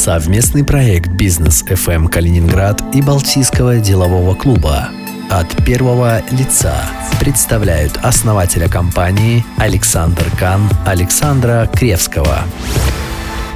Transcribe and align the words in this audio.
Совместный 0.00 0.64
проект 0.64 1.10
«Бизнес 1.10 1.62
FM 1.62 2.08
Калининград» 2.08 2.82
и 2.94 3.02
Балтийского 3.02 3.76
делового 3.76 4.34
клуба 4.34 4.88
от 5.28 5.54
первого 5.66 6.22
лица 6.30 6.74
представляют 7.20 7.98
основателя 8.02 8.66
компании 8.66 9.44
Александр 9.58 10.24
Кан 10.38 10.62
Александра 10.86 11.68
Кревского. 11.74 12.44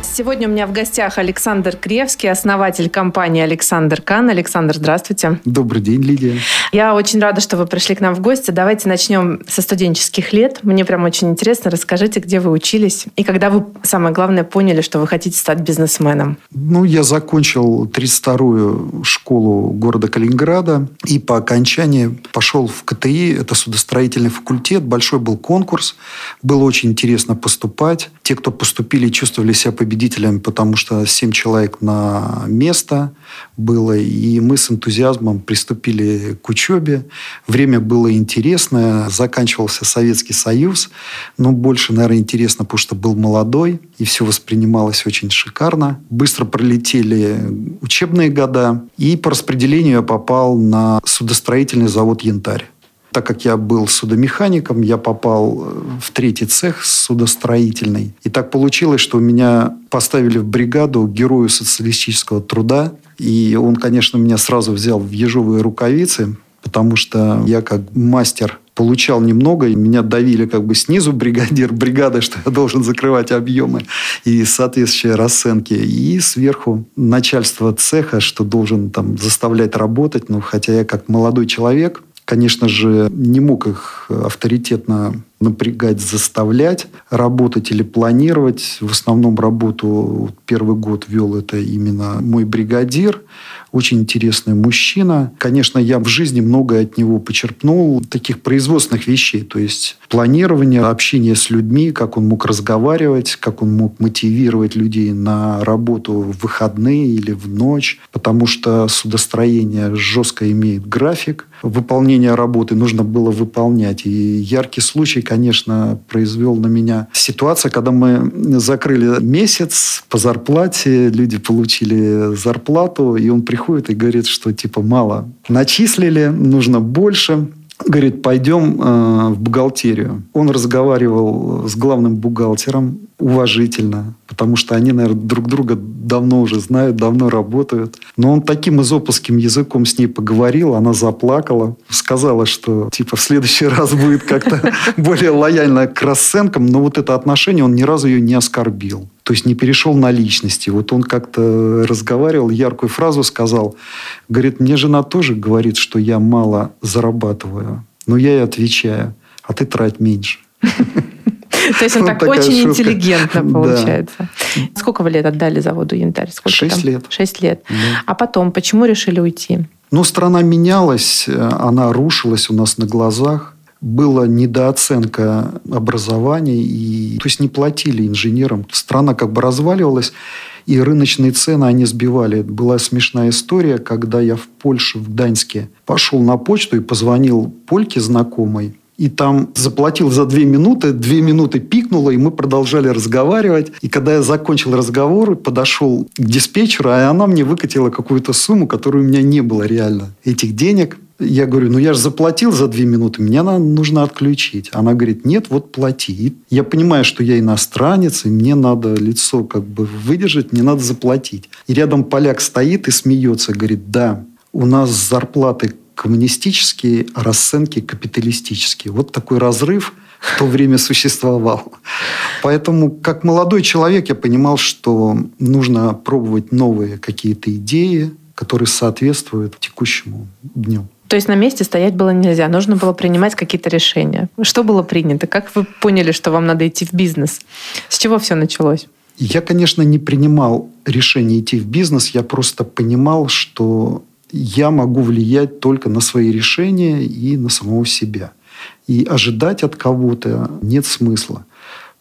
Сегодня 0.03 0.47
у 0.47 0.51
меня 0.53 0.67
в 0.69 0.73
гостях 0.73 1.19
Александр 1.19 1.77
Кревский, 1.77 2.31
основатель 2.31 2.89
компании 2.89 3.43
«Александр 3.43 4.01
Кан». 4.01 4.29
Александр, 4.29 4.75
здравствуйте. 4.75 5.41
Добрый 5.45 5.83
день, 5.83 6.03
Лидия. 6.03 6.39
Я 6.75 6.97
очень 6.97 7.21
рада, 7.21 7.41
что 7.41 7.57
вы 7.57 7.67
пришли 7.67 7.95
к 7.95 8.01
нам 8.01 8.17
в 8.17 8.21
гости. 8.21 8.51
Давайте 8.51 8.89
начнем 8.89 9.43
со 9.47 9.63
студенческих 9.63 10.33
лет. 10.33 10.65
Мне 10.65 10.85
прям 10.85 11.05
очень 11.05 11.31
интересно. 11.31 11.71
Расскажите, 11.71 12.19
где 12.19 12.41
вы 12.41 12.51
учились 12.51 13.05
и 13.15 13.23
когда 13.23 13.49
вы, 13.49 13.65
самое 13.85 14.13
главное, 14.13 14.43
поняли, 14.43 14.81
что 14.81 14.99
вы 14.99 15.07
хотите 15.07 15.39
стать 15.39 15.61
бизнесменом. 15.61 16.37
Ну, 16.51 16.83
я 16.83 17.05
закончил 17.05 17.85
32-ю 17.85 19.05
школу 19.05 19.71
города 19.71 20.09
Калининграда 20.09 20.89
и 21.05 21.21
по 21.21 21.37
окончании 21.37 22.19
пошел 22.33 22.67
в 22.67 22.83
КТИ. 22.83 23.37
Это 23.41 23.55
судостроительный 23.55 24.31
факультет. 24.31 24.83
Большой 24.83 25.21
был 25.21 25.37
конкурс. 25.37 25.95
Было 26.43 26.65
очень 26.65 26.91
интересно 26.91 27.37
поступать. 27.37 28.11
Те, 28.25 28.35
кто 28.35 28.51
поступили, 28.51 29.11
чувствовали 29.11 29.53
себя 29.53 29.71
победителями 29.71 30.41
потому 30.41 30.75
что 30.75 31.07
семь 31.07 31.31
человек 31.31 31.81
на 31.81 32.43
место 32.49 33.15
было, 33.57 33.97
и 33.97 34.41
мы 34.41 34.57
с 34.57 34.73
энтузиазмом 34.73 35.39
приступили 35.39 36.37
к 36.43 36.49
учебе. 36.49 36.64
Время 37.47 37.81
было 37.81 38.13
интересное, 38.13 39.09
заканчивался 39.09 39.85
Советский 39.85 40.33
Союз, 40.33 40.91
но 41.39 41.53
больше, 41.53 41.93
наверное, 41.93 42.19
интересно, 42.19 42.65
потому 42.65 42.79
что 42.79 42.95
был 42.95 43.15
молодой, 43.15 43.81
и 43.99 44.05
все 44.05 44.25
воспринималось 44.25 45.07
очень 45.07 45.31
шикарно. 45.31 46.01
Быстро 46.11 46.45
пролетели 46.45 47.39
учебные 47.81 48.31
года, 48.31 48.85
и 48.97 49.17
по 49.17 49.31
распределению 49.31 49.97
я 49.97 50.03
попал 50.03 50.57
на 50.57 51.01
судостроительный 51.05 51.89
завод 51.89 52.23
«Янтарь». 52.23 52.71
Так 53.15 53.25
как 53.25 53.45
я 53.45 53.57
был 53.57 53.87
судомехаником, 53.87 54.83
я 54.83 54.99
попал 54.99 55.65
э, 55.65 55.83
в 56.01 56.11
третий 56.11 56.47
цех 56.47 56.85
судостроительный. 56.85 58.13
И 58.25 58.29
так 58.29 58.51
получилось, 58.51 59.01
что 59.01 59.21
меня 59.21 59.73
поставили 59.89 60.39
в 60.39 60.45
бригаду 60.45 61.07
герою 61.07 61.49
социалистического 61.49 62.41
труда. 62.41 62.93
И 63.17 63.57
он, 63.61 63.77
конечно, 63.77 64.19
меня 64.19 64.37
сразу 64.37 64.73
взял 64.73 64.99
в 64.99 65.13
ежовые 65.13 65.63
рукавицы, 65.63 66.35
потому 66.65 66.97
что 66.97 67.45
я 67.47 67.63
как 67.63 67.83
мастер 67.95 68.59
получал 68.75 69.21
немного, 69.21 69.69
и 69.69 69.77
меня 69.77 70.03
давили 70.03 70.47
как 70.47 70.65
бы 70.65 70.75
снизу 70.75 71.13
бригадир 71.25 71.73
бригады, 71.73 72.21
что 72.21 72.39
я 72.45 72.51
должен 72.51 72.83
закрывать 72.83 73.31
объемы 73.31 73.83
и 74.25 74.45
соответствующие 74.45 75.15
расценки, 75.15 75.75
и 75.75 76.19
сверху 76.19 76.85
начальство 76.97 77.73
цеха, 77.73 78.21
что 78.21 78.43
должен 78.43 78.91
там 78.91 79.17
заставлять 79.17 79.77
работать, 79.77 80.29
ну, 80.29 80.41
хотя 80.41 80.73
я 80.73 80.85
как 80.85 81.09
молодой 81.09 81.47
человек, 81.47 82.03
конечно 82.25 82.69
же, 82.69 83.09
не 83.13 83.41
мог 83.41 83.67
их 83.67 84.07
авторитетно 84.09 85.15
напрягать, 85.41 86.01
заставлять 86.01 86.87
работать 87.11 87.71
или 87.71 87.83
планировать. 87.83 88.79
В 88.81 88.91
основном 88.91 89.37
работу 89.37 90.31
первый 90.47 90.77
год 90.77 91.05
вел 91.07 91.37
это 91.37 91.59
именно 91.59 92.21
мой 92.21 92.45
бригадир 92.45 93.21
очень 93.75 93.99
интересный 93.99 94.55
мужчина. 94.55 95.33
Конечно, 95.39 95.81
я 95.81 95.99
в 95.99 96.07
жизни 96.07 96.41
многое 96.41 96.85
от 96.85 96.97
него 96.97 97.19
почерпнул, 97.19 98.01
таких 98.09 98.41
производственных 98.41 99.09
вещей, 99.09 99.43
то 99.43 99.59
есть 99.59 99.99
планирование, 100.09 100.83
общение 100.83 101.35
с 101.35 101.51
людьми, 101.51 101.91
как 101.91 102.17
он 102.17 102.29
мог 102.29 102.47
разговаривать, 102.47 103.35
как 103.35 103.63
он 103.63 103.77
мог 103.77 103.99
мотивировать 103.99 104.77
людей 104.77 105.13
на 105.13 105.65
работу 105.65 106.13
в 106.13 106.41
выходные 106.41 107.09
или 107.09 107.33
в 107.33 107.49
ночь, 107.49 107.99
потому 108.13 108.47
что 108.47 108.87
судостроение 108.87 109.97
жестко 109.97 110.49
имеет 110.53 110.89
график, 110.89 111.49
выполнение 111.63 112.37
работы 112.37 112.77
нужно 112.77 113.03
было 113.03 113.33
выполнять. 113.33 114.07
И 114.07 114.11
яркий 114.11 114.83
случай, 114.83 115.21
конечно, 115.21 115.99
произвел 116.09 116.55
на 116.55 116.69
меня 116.69 117.09
ситуация, 117.13 117.71
когда 117.71 117.91
мы 117.91 118.31
закрыли 118.61 119.21
месяц 119.21 120.05
по 120.09 120.19
зарплате, 120.19 121.09
люди 121.09 121.39
получили 121.39 122.37
зарплату, 122.37 123.17
и 123.17 123.29
он 123.31 123.43
приходит 123.43 123.64
приходит 123.65 123.91
и 123.91 123.95
говорит, 123.95 124.27
что 124.27 124.53
типа 124.53 124.83
мало 124.83 125.29
начислили, 125.49 126.27
нужно 126.27 126.81
больше. 126.81 127.47
Говорит, 127.87 128.23
пойдем 128.23 128.81
э, 128.81 129.29
в 129.31 129.41
бухгалтерию. 129.41 130.23
Он 130.33 130.51
разговаривал 130.51 131.69
с 131.69 131.75
главным 131.75 132.17
бухгалтером 132.17 132.99
уважительно, 133.19 134.15
потому 134.27 134.57
что 134.57 134.75
они, 134.75 134.93
наверное, 134.93 135.21
друг 135.21 135.47
друга 135.47 135.77
давно 135.77 136.43
уже 136.43 136.59
знают, 136.59 136.97
давно 136.97 137.31
работают. 137.31 137.99
Но 138.17 138.33
он 138.33 138.43
таким 138.43 138.83
изопуским 138.83 139.37
языком 139.37 139.87
с 139.87 139.99
ней 139.99 140.09
поговорил, 140.09 140.75
она 140.75 140.93
заплакала, 140.93 141.77
сказала, 141.89 142.45
что 142.45 142.89
типа 142.93 143.17
в 143.17 143.21
следующий 143.21 143.67
раз 143.67 143.95
будет 143.95 144.25
как-то 144.25 144.73
более 144.97 145.31
лояльно 145.31 145.87
к 145.87 146.03
расценкам, 146.03 146.67
но 146.67 146.81
вот 146.81 146.99
это 146.99 147.15
отношение 147.15 147.65
он 147.65 147.75
ни 147.75 147.83
разу 147.83 148.09
ее 148.09 148.21
не 148.21 148.35
оскорбил. 148.35 149.09
То 149.23 149.33
есть 149.33 149.47
не 149.47 149.55
перешел 149.55 149.95
на 149.95 150.11
личности. 150.11 150.69
Вот 150.69 150.93
он 150.93 151.03
как-то 151.03 151.87
разговаривал, 151.89 152.51
яркую 152.51 152.91
фразу 152.91 153.23
сказал. 153.23 153.75
Говорит, 154.29 154.61
мне 154.61 154.77
жена 154.77 155.03
тоже 155.03 155.35
говорит, 155.35 155.77
что 155.77 155.99
я 155.99 156.19
мало 156.19 156.73
зарабатываю. 156.83 157.85
Но 158.07 158.19
я 158.19 158.35
ей 158.35 158.43
отвечаю, 158.43 159.15
а 159.43 159.55
ты 159.55 159.65
трать 159.65 159.99
меньше. 159.99 160.41
То 161.79 161.85
есть 161.85 161.97
он 161.97 162.07
так 162.07 162.23
очень 162.23 162.69
интеллигентно 162.69 163.43
получается. 163.43 164.29
Сколько 164.77 165.03
вы 165.03 165.11
лет 165.11 165.27
отдали 165.27 165.61
заводу 165.61 165.95
«Янтарь»? 165.97 166.31
Шесть 166.47 166.85
лет. 166.85 167.05
Шесть 167.09 167.41
лет. 167.41 167.65
А 168.07 168.15
потом, 168.15 168.53
почему 168.53 168.85
решили 168.85 169.21
уйти? 169.21 169.61
Ну, 169.91 170.03
страна 170.05 170.43
менялась, 170.43 171.29
она 171.29 171.93
рушилась 171.93 172.51
у 172.51 172.55
нас 172.55 172.79
на 172.79 172.87
глазах 172.87 173.55
была 173.85 174.27
недооценка 174.27 175.61
образования, 175.71 176.57
и, 176.57 177.19
то 177.19 177.27
есть 177.27 177.39
не 177.39 177.49
платили 177.49 178.07
инженерам. 178.07 178.67
Страна 178.73 179.13
как 179.15 179.31
бы 179.31 179.43
разваливалась, 179.43 180.15
и 180.65 180.81
рыночные 180.81 181.33
цены 181.33 181.67
они 181.67 181.85
сбивали. 181.85 182.41
Была 182.41 182.79
смешная 182.79 183.29
история, 183.29 183.77
когда 183.77 184.23
я 184.23 184.37
в 184.37 184.49
Польше, 184.49 184.99
в 184.99 185.11
Гданьске, 185.11 185.69
пошел 185.85 186.23
на 186.23 186.39
почту 186.39 186.79
и 186.79 186.81
позвонил 186.81 187.53
польке 187.67 188.01
знакомой, 188.01 188.75
и 188.97 189.09
там 189.09 189.51
заплатил 189.55 190.11
за 190.11 190.25
две 190.25 190.45
минуты, 190.45 190.93
две 190.93 191.21
минуты 191.21 191.61
пикнуло, 191.61 192.11
и 192.11 192.17
мы 192.17 192.31
продолжали 192.31 192.89
разговаривать. 192.89 193.73
И 193.81 193.89
когда 193.89 194.15
я 194.15 194.23
закончил 194.23 194.77
разговор, 194.77 195.37
подошел 195.37 196.07
к 196.17 196.23
диспетчеру, 196.23 196.91
и 196.91 196.93
она 196.93 197.27
мне 197.27 197.45
выкатила 197.45 197.91
какую-то 197.91 198.33
сумму, 198.33 198.67
которую 198.67 199.05
у 199.05 199.09
меня 199.09 199.23
не 199.23 199.41
было 199.41 199.65
реально 199.65 200.15
этих 200.25 200.55
денег. 200.55 200.99
Я 201.21 201.47
говорю, 201.47 201.71
ну 201.71 201.79
я 201.79 201.93
же 201.93 202.01
заплатил 202.01 202.51
за 202.51 202.67
две 202.67 202.85
минуты, 202.85 203.23
меня 203.23 203.43
нужно 203.59 204.03
отключить. 204.03 204.71
Она 204.73 204.95
говорит, 204.95 205.25
нет, 205.25 205.47
вот 205.49 205.71
плати. 205.71 206.35
Я 206.51 206.65
понимаю, 206.65 207.05
что 207.05 207.23
я 207.23 207.39
иностранец, 207.39 208.25
и 208.25 208.29
мне 208.29 208.55
надо 208.55 208.95
лицо 208.95 209.45
как 209.45 209.65
бы 209.65 209.87
выдержать, 209.87 210.53
мне 210.53 210.63
надо 210.63 210.83
заплатить. 210.83 211.49
И 211.67 211.75
рядом 211.75 212.05
поляк 212.05 212.41
стоит 212.41 212.89
и 212.89 212.91
смеется, 212.91 213.53
говорит, 213.53 213.91
да, 213.91 214.25
у 214.53 214.67
нас 214.67 214.91
зарплаты 214.91 215.75
коммунистические, 215.95 217.07
а 217.15 217.23
расценки 217.23 217.81
капиталистические. 217.81 218.93
Вот 218.93 219.13
такой 219.13 219.39
разрыв 219.39 219.95
в 220.21 220.39
то 220.39 220.47
время 220.47 220.79
существовал. 220.79 221.73
Поэтому, 222.43 222.91
как 222.91 223.25
молодой 223.25 223.63
человек, 223.63 224.09
я 224.09 224.15
понимал, 224.15 224.57
что 224.57 225.17
нужно 225.39 225.95
пробовать 225.95 226.53
новые 226.53 226.99
какие-то 226.99 227.51
идеи, 227.55 228.11
которые 228.35 228.67
соответствуют 228.67 229.59
текущему 229.61 230.27
дню. 230.43 230.87
То 231.09 231.17
есть 231.17 231.29
на 231.29 231.35
месте 231.35 231.65
стоять 231.65 231.95
было 231.95 232.11
нельзя, 232.11 232.49
нужно 232.49 232.77
было 232.77 232.93
принимать 232.93 233.35
какие-то 233.35 233.69
решения. 233.69 234.29
Что 234.41 234.65
было 234.65 234.83
принято? 234.83 235.27
Как 235.27 235.55
вы 235.55 235.65
поняли, 235.81 236.13
что 236.13 236.31
вам 236.31 236.47
надо 236.47 236.67
идти 236.67 236.87
в 236.87 236.93
бизнес? 236.93 237.41
С 237.89 237.99
чего 237.99 238.19
все 238.19 238.35
началось? 238.35 238.89
Я, 239.17 239.41
конечно, 239.41 239.83
не 239.83 239.99
принимал 239.99 240.71
решение 240.87 241.41
идти 241.41 241.61
в 241.61 241.67
бизнес, 241.67 242.09
я 242.09 242.23
просто 242.23 242.65
понимал, 242.65 243.29
что 243.29 244.03
я 244.37 244.71
могу 244.71 245.03
влиять 245.03 245.61
только 245.61 245.89
на 245.89 246.01
свои 246.01 246.33
решения 246.33 247.05
и 247.05 247.37
на 247.37 247.49
самого 247.49 247.87
себя. 247.87 248.33
И 248.87 249.07
ожидать 249.09 249.63
от 249.63 249.77
кого-то 249.77 250.51
нет 250.61 250.87
смысла. 250.87 251.47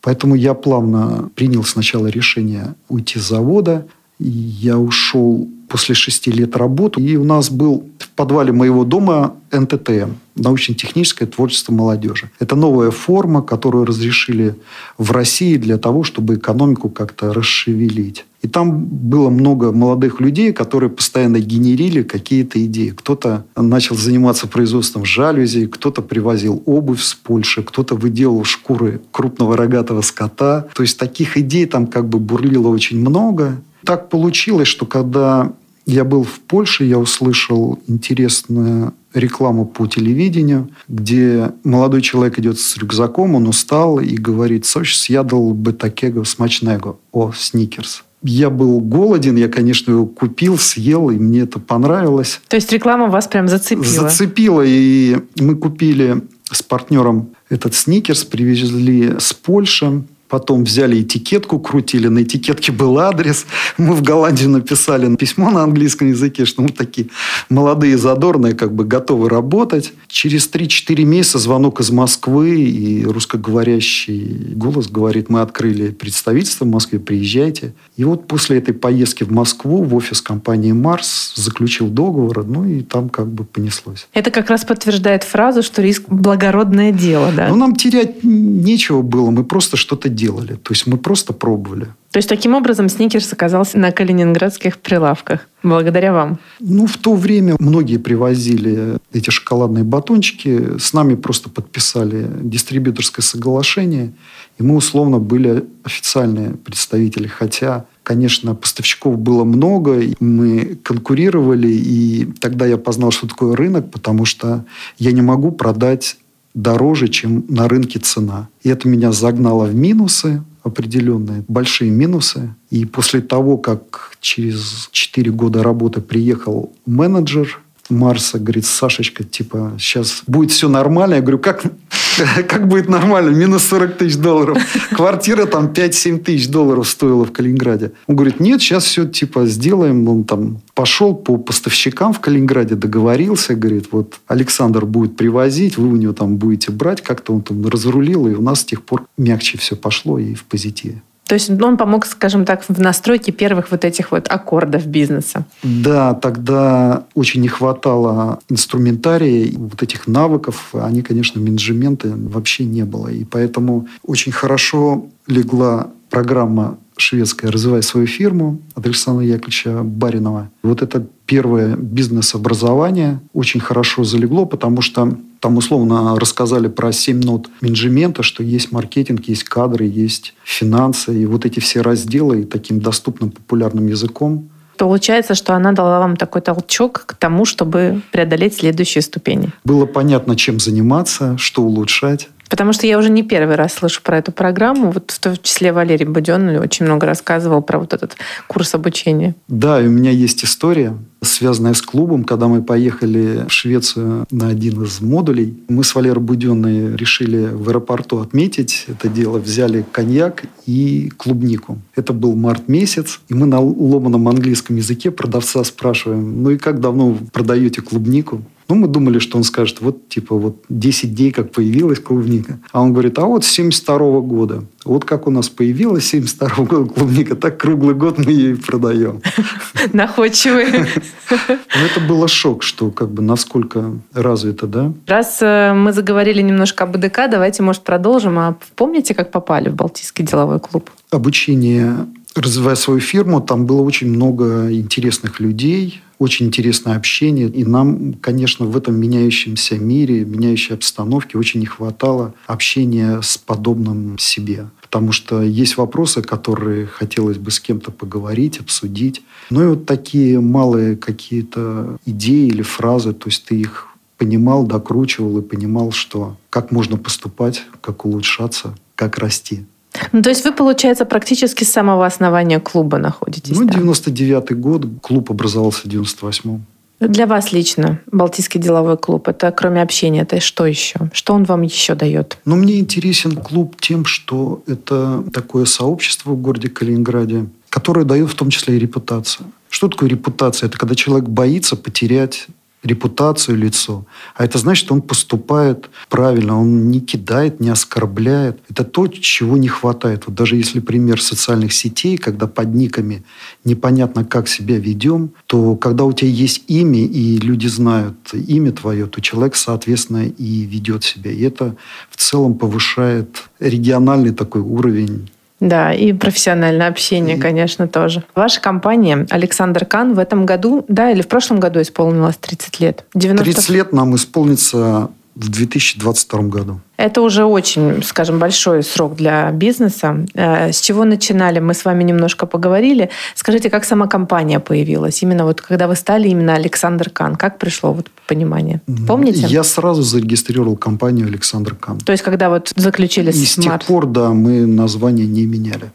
Поэтому 0.01 0.35
я 0.35 0.53
плавно 0.53 1.30
принял 1.35 1.63
сначала 1.63 2.07
решение 2.07 2.75
уйти 2.89 3.19
с 3.19 3.27
завода. 3.27 3.88
Я 4.19 4.77
ушел 4.77 5.48
после 5.74 5.95
шести 5.95 6.31
лет 6.31 6.56
работы. 6.56 7.01
И 7.01 7.18
у 7.18 7.24
нас 7.24 7.50
был 7.50 7.83
в 7.98 8.10
подвале 8.10 8.51
моего 8.51 8.83
дома 8.83 9.33
НТТМ, 9.51 10.12
научно-техническое 10.36 11.25
творчество 11.25 11.74
молодежи. 11.74 12.30
Это 12.39 12.56
новая 12.56 12.92
форма, 12.92 13.42
которую 13.42 13.86
разрешили 13.86 14.56
в 15.00 15.12
России 15.12 15.57
для 15.57 15.80
того, 15.80 16.04
чтобы 16.04 16.36
экономику 16.36 16.89
как-то 16.89 17.33
расшевелить. 17.33 18.25
И 18.44 18.48
там 18.48 18.83
было 18.86 19.31
много 19.31 19.71
молодых 19.71 20.19
людей, 20.19 20.54
которые 20.54 20.92
постоянно 20.92 21.39
генерили 21.39 22.04
какие-то 22.04 22.63
идеи. 22.66 22.89
Кто-то 22.89 23.45
начал 23.56 23.95
заниматься 23.95 24.48
производством 24.48 25.06
жалюзи, 25.06 25.66
кто-то 25.66 26.04
привозил 26.04 26.62
обувь 26.68 27.01
с 27.01 27.16
Польши, 27.16 27.63
кто-то 27.63 27.95
выделал 27.95 28.44
шкуры 28.44 29.01
крупного 29.12 29.57
рогатого 29.57 30.01
скота. 30.01 30.68
То 30.75 30.83
есть 30.83 31.00
таких 31.00 31.36
идей 31.36 31.66
там 31.66 31.88
как 31.88 32.07
бы 32.07 32.19
бурлило 32.19 32.68
очень 32.68 33.00
много. 33.00 33.59
Так 33.85 34.09
получилось, 34.09 34.68
что 34.68 34.85
когда 34.85 35.53
я 35.85 36.03
был 36.03 36.24
в 36.24 36.39
Польше, 36.39 36.85
я 36.85 36.97
услышал 36.97 37.80
интересную 37.88 38.94
рекламу 39.13 39.65
по 39.65 39.85
телевидению, 39.88 40.69
где 40.88 41.51
молодой 41.63 42.01
человек 42.01 42.39
идет 42.39 42.59
с 42.59 42.77
рюкзаком, 42.77 43.35
он 43.35 43.47
устал 43.47 44.00
и 44.00 44.15
говорит, 44.15 44.65
«Coś 44.65 44.95
съедал 44.95 45.53
бы 45.53 45.74
такего 45.74 46.24
смачного, 46.24 46.97
о, 47.12 47.31
сникерс». 47.31 48.03
Я 48.25 48.50
был 48.50 48.80
голоден, 48.80 49.35
я, 49.35 49.50
конечно, 49.50 49.91
его 49.91 50.06
купил, 50.06 50.57
съел, 50.57 51.09
и 51.09 51.18
мне 51.18 51.41
это 51.41 51.59
понравилось. 51.59 52.39
То 52.47 52.56
есть 52.56 52.71
реклама 52.71 53.07
вас 53.07 53.27
прям 53.27 53.50
зацепила? 53.50 53.85
Зацепила, 53.85 54.63
и 54.65 55.18
мы 55.38 55.56
купили 55.56 56.24
с 56.50 56.63
партнером 56.63 57.31
этот 57.50 57.75
сникерс, 57.75 58.24
привезли 58.24 59.15
с 59.19 59.33
Польши. 59.33 60.03
Потом 60.33 60.63
взяли 60.63 61.00
этикетку, 61.00 61.59
крутили. 61.59 62.07
На 62.07 62.24
этикетке 62.24 62.71
был 62.71 62.97
адрес. 62.97 63.45
Мы 63.77 63.94
в 63.94 64.01
Голландию 64.01 64.50
написали 64.50 65.15
письмо 65.15 65.51
на 65.51 65.62
английском 65.62 66.09
языке, 66.09 66.45
что 66.45 66.63
мы 66.63 66.69
такие 66.69 67.09
молодые, 67.50 68.00
задорные, 68.00 68.56
как 68.56 68.74
бы 68.74 68.83
готовы 68.83 69.30
работать. 69.30 69.94
Через 70.07 70.50
3-4 70.51 71.03
месяца 71.03 71.38
звонок 71.38 71.81
из 71.81 71.91
Москвы, 71.91 72.62
и 72.62 73.06
русскоговорящий 73.06 74.56
голос 74.56 74.88
говорит, 74.88 75.30
мы 75.30 75.41
открыли 75.41 75.91
представительство 75.91 76.65
в 76.65 76.69
Москве, 76.69 76.97
приезжайте. 76.97 77.75
И 77.95 78.03
вот 78.03 78.25
после 78.25 78.57
этой 78.57 78.74
поездки 78.74 79.24
в 79.24 79.31
Москву 79.31 79.83
в 79.83 79.94
офис 79.94 80.19
компании 80.19 80.71
«Марс» 80.71 81.33
заключил 81.35 81.89
договор, 81.89 82.44
ну 82.44 82.65
и 82.65 82.81
там 82.81 83.09
как 83.09 83.27
бы 83.31 83.44
понеслось. 83.44 84.07
Это 84.13 84.31
как 84.31 84.50
раз 84.50 84.65
подтверждает 84.65 85.24
фразу, 85.24 85.62
что 85.62 85.83
риск– 85.83 86.06
благородное 86.07 86.91
дело, 86.91 87.31
да? 87.38 87.50
Ну, 87.50 87.56
нам 87.56 87.75
терять 87.75 88.24
нечего 88.24 89.03
было, 89.03 89.30
мы 89.30 89.44
просто 89.44 89.77
что-то 89.77 90.09
делали 90.09 90.23
делали. 90.24 90.54
То 90.54 90.74
есть 90.74 90.88
мы 90.88 90.98
просто 90.98 91.34
пробовали. 91.34 91.88
То 92.12 92.20
есть 92.20 92.30
таким 92.30 92.54
образом 92.54 92.90
Сникерс 92.90 93.34
оказался 93.34 93.78
на 93.78 93.92
калининградских 93.92 94.78
прилавках. 94.78 95.48
Благодаря 95.64 96.14
вам. 96.14 96.38
Ну, 96.60 96.86
в 96.86 96.98
то 96.98 97.16
время 97.16 97.56
многие 97.60 97.98
привозили 97.98 98.98
эти 99.12 99.31
шоколадные 99.31 99.84
батончики. 99.84 100.78
С 100.78 100.94
нами 100.94 101.16
просто 101.16 101.50
подписали 101.50 102.30
дистрибьюторское 102.42 103.24
соглашение. 103.24 104.14
И 104.60 104.64
мы 104.64 104.75
условно 104.75 105.20
были 105.20 105.66
официальные 105.84 106.52
представители. 106.52 107.28
Хотя, 107.28 107.86
конечно, 108.04 108.54
поставщиков 108.56 109.18
было 109.18 109.44
много. 109.44 110.04
Мы 110.19 110.78
конкурировали. 110.84 111.69
И 111.69 112.28
тогда 112.40 112.68
я 112.68 112.78
познал, 112.78 113.12
что 113.12 113.28
такое 113.28 113.56
рынок, 113.56 113.90
потому 113.92 114.26
что 114.26 114.66
я 115.00 115.12
не 115.12 115.22
могу 115.22 115.52
продать 115.52 116.18
дороже, 116.54 117.08
чем 117.08 117.46
на 117.48 117.68
рынке 117.68 118.00
цена. 118.00 118.50
И 118.62 118.70
это 118.70 118.88
меня 118.88 119.12
загнало 119.12 119.66
в 119.66 119.76
минусы 119.76 120.44
определенные, 120.64 121.44
большие 121.48 121.92
минусы. 121.92 122.56
И 122.70 122.86
после 122.86 123.22
того, 123.22 123.58
как 123.58 124.18
через 124.22 124.90
4 124.92 125.32
года 125.32 125.62
работы 125.62 126.00
приехал 126.00 126.74
менеджер 126.86 127.62
Марса, 127.94 128.40
говорит, 128.40 128.66
Сашечка, 128.66 129.24
типа, 129.24 129.74
сейчас 129.80 130.24
будет 130.28 130.51
все 130.51 130.68
нормально. 130.68 131.16
Я 131.16 131.22
говорю, 131.22 131.40
как, 131.40 131.63
как 132.48 132.68
будет 132.68 132.90
нормально? 132.90 133.30
Минус 133.30 133.63
40 133.63 133.98
тысяч 133.98 134.18
долларов. 134.18 134.57
Квартира 134.92 135.45
там 135.45 135.68
5-7 135.68 136.19
тысяч 136.19 136.50
долларов 136.50 136.88
стоила 136.88 137.25
в 137.25 137.31
Калининграде. 137.31 137.92
Он 138.07 138.16
говорит, 138.16 138.40
нет, 138.40 138.62
сейчас 138.62 138.86
все 138.86 139.06
типа 139.06 139.45
сделаем. 139.45 140.07
Он 140.07 140.24
там 140.24 140.62
пошел 140.74 141.16
по 141.16 141.38
поставщикам 141.38 142.13
в 142.13 142.19
Калининграде, 142.19 142.75
договорился, 142.75 143.56
говорит, 143.56 143.88
вот 143.92 144.19
Александр 144.28 144.86
будет 144.86 145.16
привозить, 145.16 145.78
вы 145.78 145.88
у 145.88 145.95
него 145.95 146.13
там 146.13 146.38
будете 146.38 146.72
брать. 146.72 147.01
Как-то 147.01 147.34
он 147.34 147.42
там 147.42 147.66
разрулил, 147.68 148.28
и 148.28 148.34
у 148.34 148.42
нас 148.42 148.62
с 148.62 148.66
тех 148.66 148.84
пор 148.84 149.06
мягче 149.18 149.57
все 149.57 149.75
пошло 149.75 150.19
и 150.19 150.34
в 150.34 150.44
позитиве. 150.45 151.01
То 151.33 151.35
есть 151.35 151.50
он 151.50 151.77
помог, 151.77 152.06
скажем 152.06 152.45
так, 152.45 152.63
в 152.68 152.80
настройке 152.80 153.31
первых 153.31 153.71
вот 153.71 153.83
этих 153.85 154.12
вот 154.12 154.27
аккордов 154.30 154.85
бизнеса. 154.85 155.45
Да, 155.63 156.13
тогда 156.13 157.06
очень 157.15 157.41
не 157.41 157.47
хватало 157.47 158.39
инструментария, 158.50 159.51
вот 159.57 159.81
этих 159.81 160.06
навыков. 160.06 160.69
Они, 160.74 161.01
конечно, 161.01 161.41
менеджмента 161.41 162.13
вообще 162.15 162.65
не 162.65 162.83
было. 162.83 163.07
И 163.07 163.24
поэтому 163.24 163.88
очень 164.03 164.31
хорошо 164.31 165.07
легла 165.25 165.88
программа 166.12 166.77
шведская 166.98 167.50
«Развивай 167.50 167.84
свою 167.84 168.07
фирму» 168.07 168.60
от 168.75 168.86
Александра 168.86 169.25
Яковлевича 169.25 169.81
Баринова. 169.84 170.50
Вот 170.62 170.81
это 170.81 171.06
первое 171.25 171.75
бизнес-образование 171.75 173.19
очень 173.34 173.60
хорошо 173.60 174.04
залегло, 174.04 174.45
потому 174.45 174.81
что 174.81 175.18
там 175.40 175.57
условно 175.57 176.18
рассказали 176.19 176.68
про 176.68 176.92
семь 176.92 177.22
нот 177.22 177.50
менеджмента, 177.62 178.24
что 178.24 178.44
есть 178.44 178.72
маркетинг, 178.72 179.25
есть 179.25 179.44
кадры, 179.44 179.86
есть 179.86 180.34
финансы. 180.44 181.22
И 181.22 181.25
вот 181.25 181.45
эти 181.45 181.60
все 181.60 181.81
разделы 181.81 182.42
и 182.42 182.45
таким 182.45 182.80
доступным 182.80 183.31
популярным 183.31 183.88
языком 183.88 184.50
Получается, 184.78 185.36
что 185.36 185.54
она 185.54 185.72
дала 185.72 186.00
вам 186.00 186.18
такой 186.18 186.42
толчок 186.42 187.04
к 187.06 187.13
тому, 187.16 187.45
чтобы 187.45 188.01
преодолеть 188.12 188.56
следующие 188.56 189.01
ступени. 189.01 189.51
Было 189.63 189.86
понятно, 189.86 190.36
чем 190.36 190.60
заниматься, 190.60 191.38
что 191.38 191.62
улучшать. 191.62 192.30
Потому 192.54 192.72
что 192.72 192.86
я 192.86 193.00
уже 193.00 193.10
не 193.10 193.24
первый 193.24 193.56
раз 193.56 193.74
слышу 193.74 194.00
про 194.04 194.20
эту 194.20 194.32
программу. 194.32 194.92
Вот 194.92 195.10
в 195.10 195.20
том 195.20 195.36
числе 195.42 195.74
Валерий 195.74 196.06
Буден 196.06 196.56
очень 196.60 196.86
много 196.86 197.08
рассказывал 197.08 197.64
про 197.64 197.80
вот 197.80 197.94
этот 197.94 198.16
курс 198.46 198.76
обучения. 198.76 199.34
Да, 199.48 199.82
и 199.82 199.88
у 199.88 199.90
меня 199.90 200.12
есть 200.12 200.46
история, 200.46 200.96
связанная 201.24 201.74
с 201.74 201.82
клубом. 201.82 202.24
Когда 202.24 202.48
мы 202.48 202.62
поехали 202.62 203.46
в 203.48 203.52
Швецию 203.52 204.28
на 204.30 204.50
один 204.50 204.84
из 204.84 205.02
модулей, 205.02 205.64
мы 205.68 205.84
с 205.84 205.96
Валерой 205.96 206.22
Буденной 206.22 206.96
решили 206.96 207.48
в 207.48 207.70
аэропорту 207.70 208.20
отметить 208.20 208.86
это 208.88 209.10
дело. 209.10 209.40
Взяли 209.40 209.84
коньяк 209.92 210.44
и 210.68 211.12
клубнику. 211.18 211.80
Это 211.96 212.14
был 212.14 212.36
март 212.36 212.68
месяц, 212.68 213.20
и 213.30 213.34
мы 213.34 213.48
на 213.48 213.60
ломаном 213.62 214.28
английском 214.28 214.76
языке 214.76 215.10
продавца 215.10 215.64
спрашиваем, 215.64 216.44
ну 216.44 216.52
и 216.52 216.60
как 216.60 216.80
давно 216.80 217.10
вы 217.10 217.26
продаете 217.32 217.82
клубнику? 217.82 218.44
Ну, 218.69 218.75
мы 218.75 218.88
думали, 218.88 219.19
что 219.19 219.38
он 219.38 219.44
скажет, 219.44 219.81
вот, 219.81 220.10
типа, 220.10 220.36
вот 220.36 220.63
10 220.69 221.15
дней, 221.15 221.31
как 221.31 221.51
появилась 221.51 222.00
клубника. 222.00 222.60
А 222.71 222.81
он 222.81 222.94
говорит, 222.94 223.19
а 223.19 223.25
вот 223.25 223.44
с 223.44 223.48
72 223.48 224.21
года. 224.21 224.63
Вот 224.86 225.06
как 225.06 225.27
у 225.27 225.31
нас 225.31 225.50
появилась 225.50 226.06
72 226.07 226.65
года 226.65 226.89
клубника, 226.89 227.36
так 227.36 227.57
круглый 227.57 227.95
год 227.95 228.18
мы 228.18 228.31
ее 228.31 228.51
и 228.51 228.56
продаем. 228.56 229.21
Находчивые. 229.94 230.88
Ну, 231.30 231.86
это 231.86 232.00
было 232.07 232.27
шок, 232.27 232.63
что 232.63 232.92
как 232.92 233.12
бы 233.12 233.21
насколько 233.21 233.94
развито, 234.13 234.68
да? 234.68 234.94
Раз 235.07 235.39
э, 235.42 235.74
мы 235.74 235.94
заговорили 235.94 236.42
немножко 236.42 236.83
об 236.83 236.92
БДК, 236.92 237.30
давайте, 237.30 237.63
может, 237.63 237.83
продолжим. 237.83 238.38
А 238.39 238.57
помните, 238.75 239.13
как 239.13 239.31
попали 239.31 239.69
в 239.69 239.75
Балтийский 239.75 240.25
деловой 240.25 240.59
клуб? 240.59 240.89
Обучение 241.12 242.07
развивая 242.35 242.75
свою 242.75 243.00
фирму, 243.00 243.41
там 243.41 243.65
было 243.65 243.81
очень 243.81 244.09
много 244.09 244.71
интересных 244.71 245.40
людей, 245.40 246.02
очень 246.19 246.47
интересное 246.47 246.95
общение. 246.95 247.47
И 247.47 247.66
нам, 247.66 248.13
конечно, 248.13 248.66
в 248.66 248.78
этом 248.78 248.95
меняющемся 248.95 249.75
мире, 249.75 250.25
меняющей 250.25 250.73
обстановке 250.73 251.37
очень 251.37 251.59
не 251.59 251.66
хватало 251.66 252.33
общения 252.47 253.21
с 253.21 253.37
подобным 253.37 254.18
себе. 254.18 254.68
Потому 254.81 255.11
что 255.11 255.42
есть 255.42 255.78
вопросы, 255.78 256.21
которые 256.21 256.85
хотелось 256.85 257.37
бы 257.37 257.52
с 257.52 257.59
кем-то 257.59 257.92
поговорить, 257.92 258.59
обсудить. 258.59 259.23
Ну 259.49 259.63
и 259.63 259.68
вот 259.68 259.85
такие 259.85 260.40
малые 260.40 260.95
какие-то 260.95 261.97
идеи 262.06 262.47
или 262.47 262.61
фразы, 262.61 263.13
то 263.13 263.28
есть 263.28 263.45
ты 263.45 263.59
их 263.59 263.87
понимал, 264.18 264.66
докручивал 264.66 265.40
и 265.40 265.42
понимал, 265.42 265.92
что 265.92 266.37
как 266.49 266.71
можно 266.71 266.97
поступать, 266.97 267.63
как 267.81 268.06
улучшаться, 268.06 268.75
как 268.95 269.18
расти. 269.18 269.66
Ну, 270.12 270.21
то 270.21 270.30
есть 270.30 270.44
вы, 270.45 270.52
получается, 270.52 271.06
практически 271.06 271.64
с 271.64 271.71
самого 271.71 272.06
основания 272.06 272.59
клуба 272.59 272.97
находитесь? 272.97 273.57
Ну, 273.57 273.68
99-й 273.68 274.56
год, 274.56 274.85
клуб 275.02 275.31
образовался 275.31 275.81
в 275.81 275.85
98-м. 275.85 276.66
Для 277.00 277.28
вас 277.28 277.52
лично 277.52 278.00
Балтийский 278.12 278.62
деловой 278.62 278.97
клуб, 278.97 279.28
это 279.28 279.52
кроме 279.52 279.81
общения, 279.81 280.21
это 280.21 280.40
что 280.40 280.66
еще? 280.66 281.09
Что 281.12 281.33
он 281.33 281.44
вам 281.44 281.64
еще 281.64 281.95
дает? 281.95 282.38
Ну, 282.45 282.56
мне 282.56 282.80
интересен 282.80 283.35
клуб 283.35 283.76
тем, 283.81 284.06
что 284.06 284.64
это 284.68 285.23
такое 285.33 285.66
сообщество 285.66 286.31
в 286.31 286.42
городе 286.42 286.69
Калининграде, 286.69 287.47
которое 287.69 288.06
дает 288.06 288.30
в 288.30 288.35
том 288.35 288.50
числе 288.50 288.78
и 288.78 288.80
репутацию. 288.80 289.47
Что 289.69 289.90
такое 289.90 290.07
репутация? 290.07 290.68
Это 290.68 290.78
когда 290.78 290.95
человек 290.95 291.28
боится 291.28 291.76
потерять 291.76 292.47
репутацию, 292.83 293.57
лицо. 293.57 294.06
А 294.35 294.45
это 294.45 294.57
значит, 294.57 294.92
он 294.92 295.02
поступает 295.02 295.90
правильно, 296.09 296.59
он 296.59 296.90
не 296.90 296.99
кидает, 296.99 297.59
не 297.59 297.69
оскорбляет. 297.69 298.59
Это 298.69 298.83
то, 298.83 299.07
чего 299.07 299.57
не 299.57 299.68
хватает. 299.68 300.23
Вот 300.28 300.35
даже 300.35 300.56
если 300.56 300.80
пример 300.80 301.21
социальных 301.21 301.73
сетей, 301.73 302.18
когда 302.18 302.47
под 302.47 302.73
никами 302.75 303.23
непонятно, 303.63 304.25
как 304.25 304.47
себя 304.47 304.78
ведем, 304.78 305.31
то 305.47 305.75
когда 305.75 306.04
у 306.04 306.13
тебя 306.13 306.30
есть 306.30 306.63
имя, 306.68 307.06
и 307.06 307.37
люди 307.37 307.68
знают 307.68 308.33
имя 308.33 308.71
твое, 308.71 309.06
то 309.07 309.21
человек, 309.21 309.56
соответственно, 309.56 310.25
и 310.25 310.61
ведет 310.63 311.04
себя. 311.04 311.31
И 311.31 311.42
это 311.42 311.75
в 312.09 312.18
целом 312.18 312.56
повышает 312.56 313.44
региональный 313.59 314.33
такой 314.33 314.61
уровень 314.61 315.30
да, 315.64 315.94
и 315.94 316.12
профессиональное 316.12 316.90
общение, 316.90 317.38
конечно, 317.38 317.88
тоже. 317.88 318.24
Ваша 318.36 318.60
компания 318.60 319.26
Александр 319.30 319.86
Кан 319.86 320.14
в 320.14 320.20
этом 320.20 320.46
году, 320.46 320.84
да, 320.90 321.12
или 321.12 321.22
в 321.22 321.28
прошлом 321.28 321.60
году 321.60 321.82
исполнилось 321.82 322.36
30 322.36 322.80
лет? 322.82 323.06
90... 323.14 323.44
30 323.46 323.70
лет 323.70 323.94
нам 323.94 324.14
исполнится 324.16 325.10
в 325.36 325.50
2022 325.50 326.42
году. 326.44 326.82
Это 327.04 327.22
уже 327.22 327.44
очень, 327.44 328.02
скажем, 328.02 328.40
большой 328.40 328.81
срок 328.81 329.16
для 329.16 329.52
бизнеса. 329.52 330.26
Э, 330.36 330.72
с 330.72 330.80
чего 330.80 331.04
начинали? 331.04 331.60
Мы 331.60 331.74
с 331.74 331.83
вами 331.83 332.02
немножко 332.04 332.45
поговорили. 332.45 333.10
Скажите, 333.36 333.69
как 333.69 333.83
сама 333.83 334.07
компания 334.07 334.62
появилась? 334.62 335.22
Именно 335.22 335.44
вот 335.44 335.62
когда 335.62 335.88
вы 335.88 335.95
стали 335.95 336.30
именно 336.30 336.56
Александр 336.56 337.10
Кан, 337.10 337.36
как 337.36 337.57
пришло 337.57 337.92
вот 337.92 338.07
понимание? 338.26 338.80
Помните? 339.06 339.45
Я 339.48 339.64
сразу 339.64 340.02
зарегистрировал 340.02 340.78
компанию 340.78 341.28
Александр 341.28 341.76
Кан. 341.76 342.00
То 342.00 342.14
есть, 342.14 342.24
когда 342.24 342.50
вот 342.50 342.72
заключили 342.78 343.31
И 343.31 343.45
с 343.45 343.56
тех 343.56 343.81
пор, 343.81 344.06
да, 344.06 344.30
мы 344.30 344.66
название 344.66 345.28
не 345.28 345.45
меняли. 345.45 345.92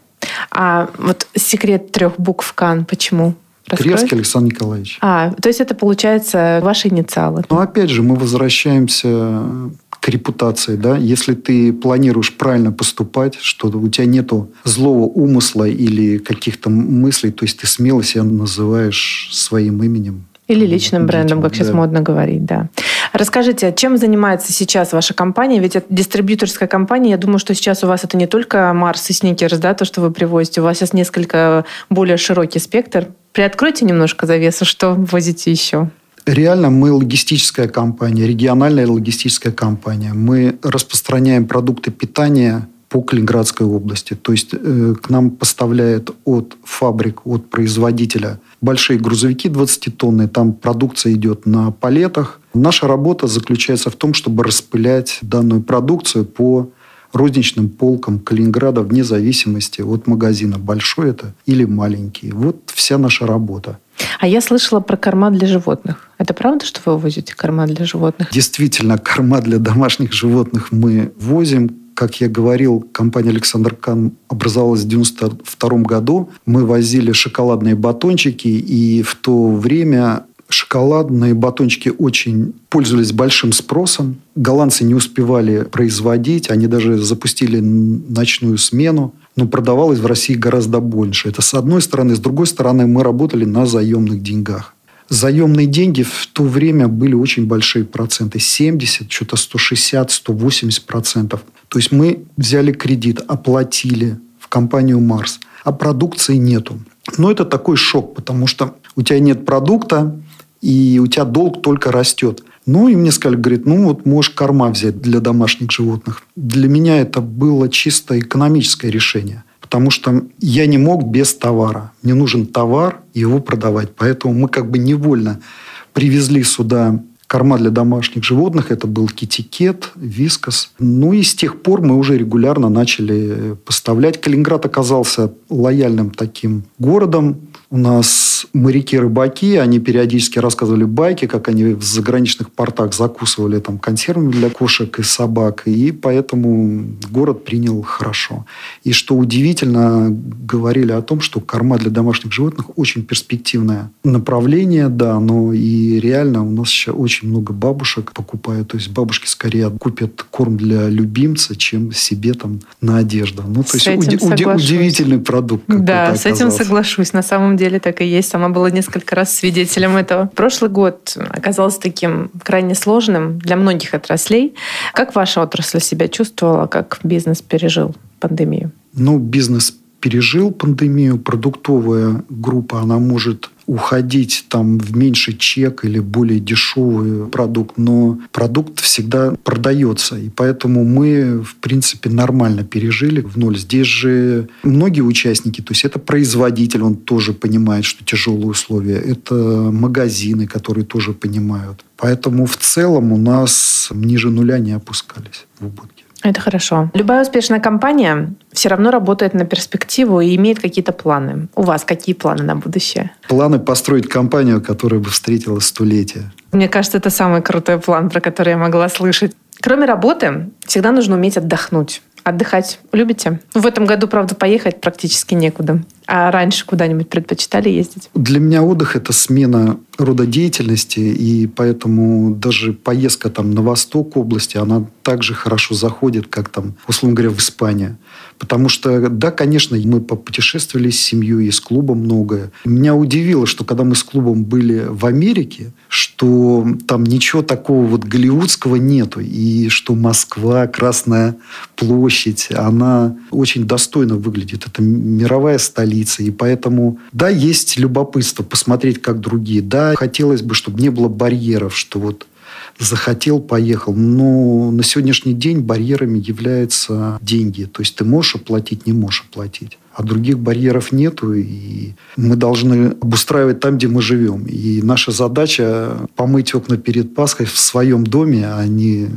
А 0.51 0.89
вот 0.99 1.25
секрет 1.35 1.91
трех 1.91 2.19
букв 2.19 2.53
Кан, 2.53 2.85
почему? 2.85 3.33
Раскроешь? 3.67 4.13
Александр 4.13 4.53
Николаевич. 4.53 4.97
А, 5.01 5.31
то 5.41 5.49
есть 5.49 5.59
это 5.59 5.73
получается 5.73 6.59
ваши 6.61 6.87
инициалы. 6.89 7.43
Но 7.49 7.59
опять 7.59 7.89
же, 7.89 8.03
мы 8.03 8.15
возвращаемся 8.15 9.43
к 10.09 10.11
репутации, 10.11 10.75
да, 10.75 10.97
если 10.97 11.35
ты 11.35 11.71
планируешь 11.71 12.35
правильно 12.35 12.71
поступать, 12.71 13.35
что 13.39 13.67
у 13.67 13.87
тебя 13.89 14.05
нету 14.05 14.51
злого 14.63 15.03
умысла 15.03 15.65
или 15.65 16.17
каких-то 16.17 16.69
мыслей, 16.69 17.31
то 17.31 17.45
есть 17.45 17.59
ты 17.59 17.67
смело 17.67 18.03
себя 18.03 18.23
называешь 18.23 19.29
своим 19.31 19.83
именем. 19.83 20.25
Или 20.47 20.65
личным 20.65 21.05
брендом, 21.05 21.43
как 21.43 21.51
да. 21.51 21.57
сейчас 21.57 21.73
модно 21.73 22.01
говорить, 22.01 22.43
да. 22.43 22.69
Расскажите, 23.13 23.67
а 23.67 23.71
чем 23.71 23.97
занимается 23.97 24.51
сейчас 24.51 24.93
ваша 24.93 25.13
компания? 25.13 25.59
Ведь 25.59 25.75
это 25.75 25.85
дистрибьюторская 25.91 26.67
компания. 26.67 27.11
Я 27.11 27.17
думаю, 27.17 27.37
что 27.37 27.53
сейчас 27.53 27.83
у 27.83 27.87
вас 27.87 28.03
это 28.03 28.17
не 28.17 28.25
только 28.25 28.73
Марс 28.73 29.11
и 29.11 29.13
Сникерс, 29.13 29.59
да, 29.59 29.75
то, 29.75 29.85
что 29.85 30.01
вы 30.01 30.09
привозите. 30.09 30.61
У 30.61 30.63
вас 30.63 30.77
сейчас 30.77 30.93
несколько 30.93 31.65
более 31.91 32.17
широкий 32.17 32.57
спектр. 32.57 33.09
Приоткройте 33.31 33.85
немножко 33.85 34.25
завесу, 34.25 34.65
что 34.65 34.95
возите 34.95 35.51
еще. 35.51 35.91
Реально 36.29 36.69
мы 36.69 36.91
логистическая 36.91 37.67
компания, 37.67 38.27
региональная 38.27 38.85
логистическая 38.85 39.51
компания. 39.51 40.13
Мы 40.13 40.59
распространяем 40.61 41.47
продукты 41.47 41.89
питания 41.89 42.69
по 42.87 43.01
Калининградской 43.01 43.65
области. 43.65 44.13
То 44.13 44.33
есть 44.33 44.49
э, 44.53 44.93
к 45.01 45.09
нам 45.09 45.31
поставляют 45.31 46.11
от 46.25 46.55
фабрик, 46.63 47.25
от 47.25 47.49
производителя 47.49 48.39
большие 48.61 48.99
грузовики 48.99 49.49
20-тонные, 49.49 50.27
там 50.27 50.53
продукция 50.53 51.13
идет 51.13 51.47
на 51.47 51.71
палетах. 51.71 52.39
Наша 52.53 52.87
работа 52.87 53.25
заключается 53.25 53.89
в 53.89 53.95
том, 53.95 54.13
чтобы 54.13 54.43
распылять 54.43 55.17
данную 55.23 55.63
продукцию 55.63 56.25
по 56.25 56.69
розничным 57.11 57.69
полкам 57.69 58.19
Калининграда 58.19 58.81
вне 58.81 59.03
зависимости 59.03 59.81
от 59.81 60.05
магазина, 60.05 60.59
большой 60.59 61.09
это 61.09 61.33
или 61.47 61.65
маленький. 61.65 62.31
Вот 62.31 62.57
вся 62.67 62.99
наша 62.99 63.25
работа. 63.25 63.79
А 64.19 64.27
я 64.27 64.41
слышала 64.41 64.79
про 64.79 64.97
корма 64.97 65.31
для 65.31 65.47
животных. 65.47 66.09
Это 66.17 66.33
правда, 66.33 66.65
что 66.65 66.81
вы 66.85 66.97
возите 66.97 67.33
корма 67.35 67.65
для 67.67 67.85
животных? 67.85 68.29
Действительно, 68.31 68.97
корма 68.97 69.41
для 69.41 69.57
домашних 69.57 70.13
животных 70.13 70.71
мы 70.71 71.11
возим. 71.17 71.75
Как 71.93 72.21
я 72.21 72.29
говорил, 72.29 72.87
компания 72.93 73.29
«Александр 73.29 73.75
Кан» 73.75 74.13
образовалась 74.29 74.83
в 74.83 74.87
1992 74.87 75.79
году. 75.79 76.29
Мы 76.45 76.65
возили 76.65 77.11
шоколадные 77.11 77.75
батончики, 77.75 78.47
и 78.47 79.01
в 79.01 79.15
то 79.15 79.51
время 79.51 80.23
шоколадные 80.49 81.33
батончики 81.33 81.91
очень 81.97 82.53
пользовались 82.69 83.11
большим 83.11 83.53
спросом. 83.53 84.17
Голландцы 84.35 84.83
не 84.83 84.95
успевали 84.95 85.63
производить, 85.63 86.49
они 86.49 86.67
даже 86.67 86.97
запустили 86.97 87.59
ночную 87.59 88.57
смену, 88.57 89.13
но 89.35 89.47
продавалось 89.47 89.99
в 89.99 90.05
России 90.05 90.33
гораздо 90.33 90.79
больше. 90.79 91.29
Это 91.29 91.41
с 91.41 91.53
одной 91.53 91.81
стороны. 91.81 92.15
С 92.15 92.19
другой 92.19 92.47
стороны, 92.47 92.87
мы 92.87 93.03
работали 93.03 93.45
на 93.45 93.65
заемных 93.65 94.21
деньгах. 94.23 94.73
Заемные 95.09 95.65
деньги 95.65 96.03
в 96.03 96.27
то 96.33 96.43
время 96.43 96.87
были 96.87 97.13
очень 97.13 97.47
большие 97.47 97.85
проценты. 97.85 98.39
70, 98.39 99.11
что-то 99.11 99.37
160, 99.37 100.11
180 100.11 100.85
процентов. 100.85 101.41
То 101.67 101.79
есть 101.79 101.91
мы 101.91 102.23
взяли 102.37 102.71
кредит, 102.71 103.21
оплатили 103.27 104.19
в 104.39 104.47
компанию 104.47 104.99
«Марс», 104.99 105.39
а 105.63 105.71
продукции 105.71 106.35
нету. 106.35 106.79
Но 107.17 107.31
это 107.31 107.45
такой 107.45 107.75
шок, 107.75 108.15
потому 108.15 108.45
что 108.45 108.75
у 108.95 109.01
тебя 109.01 109.19
нет 109.19 109.45
продукта, 109.45 110.15
и 110.61 110.99
у 111.01 111.07
тебя 111.07 111.25
долг 111.25 111.61
только 111.61 111.91
растет. 111.91 112.43
Ну, 112.65 112.87
и 112.87 112.95
мне 112.95 113.11
сказали, 113.11 113.39
говорит, 113.39 113.65
ну, 113.65 113.85
вот 113.85 114.05
можешь 114.05 114.31
корма 114.31 114.69
взять 114.69 115.01
для 115.01 115.19
домашних 115.19 115.71
животных. 115.71 116.23
Для 116.35 116.67
меня 116.67 116.99
это 116.99 117.21
было 117.21 117.69
чисто 117.69 118.19
экономическое 118.19 118.91
решение. 118.91 119.43
Потому 119.59 119.91
что 119.91 120.23
я 120.39 120.65
не 120.65 120.77
мог 120.77 121.05
без 121.05 121.33
товара. 121.33 121.91
Мне 122.03 122.13
нужен 122.13 122.45
товар, 122.45 123.01
его 123.13 123.39
продавать. 123.39 123.89
Поэтому 123.95 124.33
мы 124.33 124.49
как 124.49 124.69
бы 124.69 124.77
невольно 124.77 125.39
привезли 125.93 126.43
сюда 126.43 127.01
корма 127.29 127.57
для 127.57 127.69
домашних 127.69 128.23
животных. 128.23 128.71
Это 128.71 128.87
был 128.87 129.07
китикет, 129.07 129.91
вискас. 129.95 130.71
Ну 130.79 131.13
и 131.13 131.21
с 131.21 131.35
тех 131.35 131.61
пор 131.61 131.81
мы 131.81 131.95
уже 131.95 132.17
регулярно 132.17 132.69
начали 132.69 133.55
поставлять. 133.65 134.19
Калининград 134.19 134.65
оказался 134.65 135.31
лояльным 135.49 136.09
таким 136.09 136.63
городом. 136.79 137.37
У 137.71 137.77
нас 137.77 138.47
моряки-рыбаки, 138.53 139.57
они 139.57 139.79
периодически 139.79 140.39
рассказывали 140.39 140.85
байки, 140.85 141.25
как 141.27 141.49
они 141.49 141.65
в 141.75 141.83
заграничных 141.83 142.51
портах 142.51 142.95
закусывали 142.95 143.59
там 143.59 143.77
консервами 143.77 144.31
для 144.31 144.49
кошек 144.49 144.97
и 144.97 145.03
собак. 145.03 145.63
И 145.65 145.91
поэтому 145.91 146.85
город 147.11 147.45
принял 147.45 147.79
хорошо. 147.83 148.47
И 148.83 148.91
что 148.91 149.15
удивительно, 149.15 150.07
говорили 150.09 150.91
о 150.91 151.03
том, 151.03 151.21
что 151.21 151.41
корма 151.41 151.77
для 151.77 151.91
домашних 151.91 152.31
животных 152.31 152.77
очень 152.77 153.03
перспективное 153.03 153.91
направление, 154.03 154.89
да, 154.89 155.19
но 155.19 155.53
и 155.53 155.99
реально 155.99 156.43
у 156.43 156.49
нас 156.49 156.69
сейчас 156.69 156.95
очень 156.97 157.29
много 157.29 157.53
бабушек 157.53 158.13
покупают. 158.13 158.69
То 158.69 158.77
есть 158.77 158.89
бабушки 158.89 159.27
скорее 159.27 159.69
купят 159.69 160.23
корм 160.23 160.57
для 160.57 160.89
любимца, 160.89 161.55
чем 161.55 161.91
себе 161.91 162.33
там 162.33 162.61
на 162.81 162.97
одежду. 162.97 163.43
Ну, 163.47 163.61
то 163.61 163.77
с 163.77 163.85
есть 163.85 163.87
уди- 163.87 164.17
уди- 164.17 164.45
удивительный 164.45 165.19
продукт. 165.19 165.65
Да, 165.67 166.15
с 166.15 166.25
этим 166.25 166.49
соглашусь. 166.49 167.13
На 167.13 167.21
самом 167.21 167.58
деле 167.59 167.79
так 167.79 168.01
и 168.01 168.05
есть. 168.05 168.29
Сама 168.29 168.49
была 168.49 168.71
несколько 168.71 169.15
раз 169.15 169.35
свидетелем 169.35 169.95
этого. 169.95 170.31
Прошлый 170.35 170.71
год 170.71 171.15
оказался 171.29 171.79
таким 171.79 172.31
крайне 172.43 172.73
сложным 172.73 173.37
для 173.39 173.55
многих 173.55 173.93
отраслей. 173.93 174.55
Как 174.93 175.13
ваша 175.13 175.41
отрасль 175.41 175.79
себя 175.79 176.07
чувствовала, 176.07 176.65
как 176.65 176.99
бизнес 177.03 177.41
пережил 177.41 177.95
пандемию? 178.19 178.71
Ну, 178.93 179.19
бизнес 179.19 179.75
пережил 179.99 180.51
пандемию, 180.51 181.19
продуктовая 181.19 182.23
группа, 182.29 182.79
она 182.79 182.99
может 182.99 183.49
уходить 183.69 184.45
там 184.49 184.79
в 184.79 184.97
меньший 184.97 185.37
чек 185.37 185.85
или 185.85 185.99
более 185.99 186.39
дешевый 186.39 187.27
продукт, 187.27 187.77
но 187.77 188.17
продукт 188.31 188.79
всегда 188.79 189.35
продается. 189.43 190.17
И 190.17 190.29
поэтому 190.29 190.83
мы, 190.83 191.43
в 191.43 191.55
принципе, 191.57 192.09
нормально 192.09 192.63
пережили 192.63 193.21
в 193.21 193.37
ноль. 193.37 193.59
Здесь 193.59 193.85
же 193.85 194.49
многие 194.63 195.01
участники, 195.01 195.61
то 195.61 195.73
есть 195.73 195.85
это 195.85 195.99
производитель, 195.99 196.81
он 196.81 196.95
тоже 196.95 197.33
понимает, 197.33 197.85
что 197.85 198.03
тяжелые 198.03 198.47
условия. 198.47 198.97
Это 198.97 199.35
магазины, 199.35 200.47
которые 200.47 200.83
тоже 200.83 201.13
понимают. 201.13 201.85
Поэтому 201.95 202.47
в 202.47 202.57
целом 202.57 203.11
у 203.11 203.17
нас 203.17 203.89
ниже 203.93 204.31
нуля 204.31 204.57
не 204.57 204.71
опускались 204.71 205.45
в 205.59 205.67
убытки. 205.67 206.08
Это 206.23 206.41
хорошо. 206.41 206.89
Любая 206.93 207.21
успешная 207.21 207.59
компания 207.59 208.33
все 208.51 208.69
равно 208.69 208.91
работает 208.91 209.33
на 209.33 209.45
перспективу 209.45 210.19
и 210.19 210.35
имеет 210.35 210.59
какие-то 210.59 210.91
планы. 210.91 211.47
У 211.55 211.61
вас 211.61 211.85
какие 211.85 212.13
планы 212.13 212.43
на 212.43 212.55
будущее? 212.55 213.11
Планы 213.27 213.59
построить 213.59 214.09
компанию, 214.09 214.61
которая 214.61 214.99
бы 214.99 215.09
встретила 215.09 215.59
столетие. 215.59 216.31
Мне 216.51 216.67
кажется, 216.67 216.97
это 216.97 217.09
самый 217.09 217.41
крутой 217.41 217.79
план, 217.79 218.09
про 218.09 218.19
который 218.19 218.49
я 218.49 218.57
могла 218.57 218.89
слышать. 218.89 219.33
Кроме 219.61 219.85
работы, 219.85 220.49
всегда 220.65 220.91
нужно 220.91 221.15
уметь 221.15 221.37
отдохнуть. 221.37 222.01
Отдыхать 222.23 222.79
любите? 222.91 223.39
В 223.53 223.65
этом 223.65 223.85
году, 223.85 224.07
правда, 224.07 224.35
поехать 224.35 224.81
практически 224.81 225.33
некуда. 225.33 225.83
А 226.07 226.31
раньше 226.31 226.65
куда-нибудь 226.65 227.09
предпочитали 227.09 227.69
ездить? 227.69 228.09
Для 228.15 228.39
меня 228.39 228.63
отдых– 228.63 228.95
это 228.95 229.13
смена 229.13 229.79
рода 229.97 230.25
деятельности, 230.25 230.99
и 230.99 231.47
поэтому 231.47 232.33
даже 232.33 232.73
поездка 232.73 233.29
там 233.29 233.51
на 233.51 233.61
восток 233.61 234.17
области, 234.17 234.57
она 234.57 234.85
также 235.03 235.33
хорошо 235.33 235.75
заходит, 235.75 236.27
как 236.27 236.49
там, 236.49 236.75
условно 236.87 237.15
говоря, 237.15 237.31
в 237.31 237.39
Испанию. 237.39 237.97
Потому 238.39 238.69
что, 238.69 239.09
да, 239.09 239.31
конечно, 239.31 239.77
мы 239.77 239.99
попутешествовали 239.99 240.89
с 240.89 240.99
семьей 240.99 241.47
и 241.47 241.51
с 241.51 241.59
клубом 241.59 241.99
многое. 241.99 242.51
Меня 242.63 242.95
удивило, 242.95 243.45
что 243.45 243.65
когда 243.65 243.83
мы 243.83 243.95
с 243.95 244.03
клубом 244.03 244.45
были 244.45 244.85
в 244.87 245.05
Америке, 245.05 245.73
что 245.89 246.65
там 246.87 247.03
ничего 247.03 247.41
такого 247.41 247.85
вот 247.85 248.05
голливудского 248.05 248.77
нету. 248.77 249.19
И 249.19 249.67
что 249.67 249.93
Москва, 249.93 250.67
Красная 250.67 251.35
площадь, 251.75 252.47
она 252.51 253.17
очень 253.29 253.65
достойно 253.65 254.15
выглядит. 254.15 254.65
Это 254.65 254.81
мировая 254.81 255.57
столица. 255.57 256.23
И 256.23 256.31
поэтому, 256.31 256.97
да, 257.11 257.27
есть 257.27 257.77
любопытство 257.77 258.43
посмотреть, 258.43 259.01
как 259.01 259.19
другие. 259.19 259.61
Да, 259.61 259.95
хотелось 259.95 260.41
бы, 260.41 260.55
чтобы 260.55 260.81
не 260.81 260.89
было 260.89 261.09
барьеров, 261.09 261.75
что 261.75 261.99
вот 261.99 262.25
захотел, 262.77 263.39
поехал. 263.39 263.93
Но 263.93 264.71
на 264.71 264.83
сегодняшний 264.83 265.33
день 265.33 265.59
барьерами 265.59 266.19
являются 266.19 267.19
деньги. 267.21 267.65
То 267.65 267.81
есть 267.81 267.95
ты 267.95 268.05
можешь 268.05 268.35
оплатить, 268.35 268.87
не 268.87 268.93
можешь 268.93 269.25
оплатить. 269.29 269.77
А 269.93 270.03
других 270.03 270.39
барьеров 270.39 270.91
нету, 270.91 271.33
и 271.33 271.93
мы 272.15 272.35
должны 272.37 272.95
обустраивать 273.01 273.59
там, 273.59 273.77
где 273.77 273.87
мы 273.87 274.01
живем. 274.01 274.45
И 274.45 274.81
наша 274.81 275.11
задача 275.11 275.97
помыть 276.15 276.55
окна 276.55 276.77
перед 276.77 277.15
Пасхой 277.15 277.45
в 277.45 277.59
своем 277.59 278.05
доме, 278.05 278.47
а 278.47 278.65
не 278.65 279.09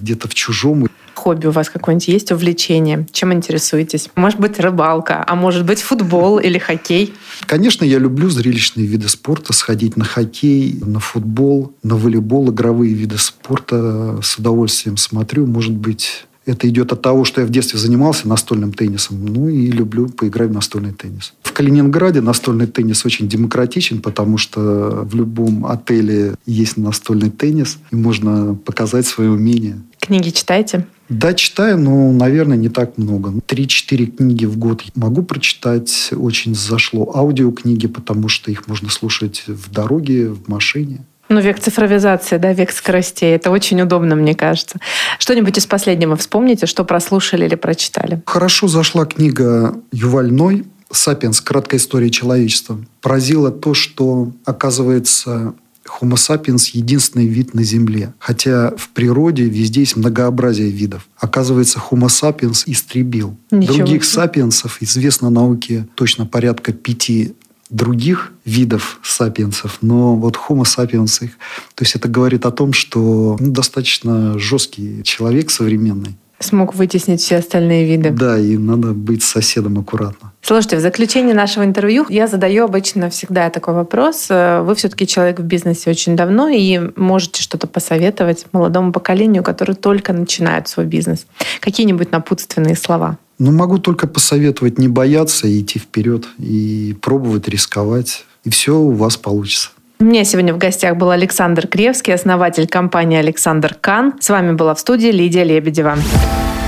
где-то 0.00 0.28
в 0.28 0.34
чужом. 0.34 0.88
Хобби 1.22 1.46
у 1.46 1.52
вас 1.52 1.70
какое-нибудь 1.70 2.08
есть, 2.08 2.32
увлечение? 2.32 3.06
Чем 3.12 3.32
интересуетесь? 3.32 4.10
Может 4.16 4.40
быть, 4.40 4.58
рыбалка, 4.58 5.24
а 5.24 5.34
может 5.36 5.64
быть, 5.64 5.80
футбол 5.80 6.38
или 6.38 6.58
хоккей? 6.58 7.14
Конечно, 7.46 7.84
я 7.84 7.98
люблю 7.98 8.28
зрелищные 8.28 8.86
виды 8.86 9.08
спорта, 9.08 9.52
сходить 9.52 9.96
на 9.96 10.04
хоккей, 10.04 10.80
на 10.84 10.98
футбол, 10.98 11.72
на 11.84 11.96
волейбол, 11.96 12.50
игровые 12.50 12.92
виды 12.92 13.18
спорта 13.18 14.18
с 14.20 14.36
удовольствием 14.36 14.96
смотрю. 14.96 15.46
Может 15.46 15.74
быть, 15.74 16.26
это 16.44 16.68
идет 16.68 16.92
от 16.92 17.02
того, 17.02 17.24
что 17.24 17.40
я 17.40 17.46
в 17.46 17.50
детстве 17.50 17.78
занимался 17.78 18.26
настольным 18.26 18.72
теннисом, 18.72 19.24
ну 19.24 19.48
и 19.48 19.70
люблю 19.70 20.08
поиграть 20.08 20.50
в 20.50 20.54
настольный 20.54 20.92
теннис. 20.92 21.34
В 21.42 21.52
Калининграде 21.52 22.20
настольный 22.20 22.66
теннис 22.66 23.04
очень 23.04 23.28
демократичен, 23.28 24.00
потому 24.00 24.38
что 24.38 25.04
в 25.04 25.14
любом 25.14 25.66
отеле 25.66 26.34
есть 26.46 26.76
настольный 26.76 27.30
теннис, 27.30 27.78
и 27.92 27.96
можно 27.96 28.54
показать 28.54 29.06
свое 29.06 29.30
умение. 29.30 29.80
Книги 30.00 30.30
читаете? 30.30 30.86
Да, 31.12 31.34
читаю, 31.34 31.78
но, 31.78 32.10
наверное, 32.10 32.56
не 32.56 32.70
так 32.70 32.96
много. 32.96 33.34
Три-четыре 33.44 34.06
книги 34.06 34.46
в 34.46 34.56
год 34.56 34.82
могу 34.94 35.22
прочитать. 35.22 36.10
Очень 36.12 36.54
зашло 36.54 37.12
аудиокниги, 37.14 37.86
потому 37.86 38.28
что 38.28 38.50
их 38.50 38.66
можно 38.66 38.88
слушать 38.88 39.44
в 39.46 39.70
дороге, 39.70 40.30
в 40.30 40.48
машине. 40.48 41.04
Ну, 41.28 41.40
век 41.40 41.60
цифровизации, 41.60 42.38
да, 42.38 42.52
век 42.54 42.72
скоростей. 42.72 43.28
Это 43.28 43.50
очень 43.50 43.80
удобно, 43.82 44.14
мне 44.16 44.34
кажется. 44.34 44.78
Что-нибудь 45.18 45.58
из 45.58 45.66
последнего 45.66 46.16
вспомните, 46.16 46.66
что 46.66 46.84
прослушали 46.84 47.44
или 47.44 47.56
прочитали? 47.56 48.22
Хорошо 48.26 48.66
зашла 48.66 49.04
книга 49.04 49.76
Ювальной 49.92 50.64
«Сапиенс. 50.90 51.42
Краткая 51.42 51.78
история 51.78 52.10
человечества». 52.10 52.78
Поразило 53.02 53.50
то, 53.50 53.74
что, 53.74 54.32
оказывается, 54.44 55.54
Homo 56.00 56.14
sapiens– 56.14 56.70
единственный 56.72 57.26
вид 57.26 57.54
на 57.54 57.62
Земле. 57.62 58.14
Хотя 58.18 58.72
в 58.76 58.88
природе 58.90 59.44
везде 59.44 59.80
есть 59.80 59.96
многообразие 59.96 60.70
видов. 60.70 61.06
Оказывается, 61.16 61.80
Homo 61.90 62.06
sapiens 62.06 62.64
истребил. 62.66 63.36
Ничего 63.50 63.78
Других 63.78 64.04
сапиенсов 64.04 64.78
известно 64.80 65.30
науке 65.30 65.86
точно 65.94 66.26
порядка 66.26 66.72
пяти 66.72 67.34
других 67.72 68.32
видов 68.44 69.00
сапиенсов, 69.02 69.78
но 69.80 70.14
вот 70.14 70.36
Homo 70.36 70.64
sapiens 70.64 71.24
их. 71.24 71.30
То 71.74 71.84
есть 71.84 71.96
это 71.96 72.08
говорит 72.08 72.44
о 72.46 72.50
том, 72.50 72.72
что 72.72 73.36
ну, 73.40 73.50
достаточно 73.50 74.38
жесткий 74.38 75.02
человек 75.02 75.50
современный. 75.50 76.16
Смог 76.42 76.74
вытеснить 76.74 77.20
все 77.20 77.36
остальные 77.36 77.86
виды. 77.86 78.10
Да, 78.10 78.38
и 78.38 78.58
надо 78.58 78.92
быть 78.92 79.22
соседом 79.22 79.78
аккуратно. 79.78 80.32
Слушайте, 80.42 80.76
в 80.76 80.80
заключение 80.80 81.34
нашего 81.34 81.64
интервью 81.64 82.04
я 82.08 82.26
задаю 82.26 82.64
обычно 82.64 83.08
всегда 83.10 83.48
такой 83.48 83.74
вопрос. 83.74 84.28
Вы 84.28 84.74
все-таки 84.74 85.06
человек 85.06 85.38
в 85.38 85.44
бизнесе 85.44 85.88
очень 85.88 86.16
давно 86.16 86.48
и 86.48 86.80
можете 86.96 87.40
что-то 87.42 87.68
посоветовать 87.68 88.46
молодому 88.52 88.92
поколению, 88.92 89.44
которое 89.44 89.74
только 89.74 90.12
начинает 90.12 90.66
свой 90.66 90.84
бизнес. 90.84 91.26
Какие-нибудь 91.60 92.10
напутственные 92.10 92.74
слова? 92.74 93.18
Ну, 93.38 93.52
могу 93.52 93.78
только 93.78 94.06
посоветовать 94.06 94.78
не 94.78 94.88
бояться 94.88 95.46
и 95.46 95.60
идти 95.60 95.78
вперед, 95.78 96.26
и 96.38 96.96
пробовать, 97.00 97.48
рисковать. 97.48 98.24
И 98.44 98.50
все 98.50 98.76
у 98.76 98.90
вас 98.90 99.16
получится. 99.16 99.70
У 100.02 100.04
меня 100.04 100.24
сегодня 100.24 100.52
в 100.52 100.58
гостях 100.58 100.96
был 100.96 101.10
Александр 101.10 101.68
Кревский, 101.68 102.12
основатель 102.12 102.66
компании 102.66 103.18
«Александр 103.18 103.76
Кан». 103.80 104.14
С 104.18 104.30
вами 104.30 104.50
была 104.50 104.74
в 104.74 104.80
студии 104.80 105.12
Лидия 105.12 105.44
Лебедева. 105.44 105.96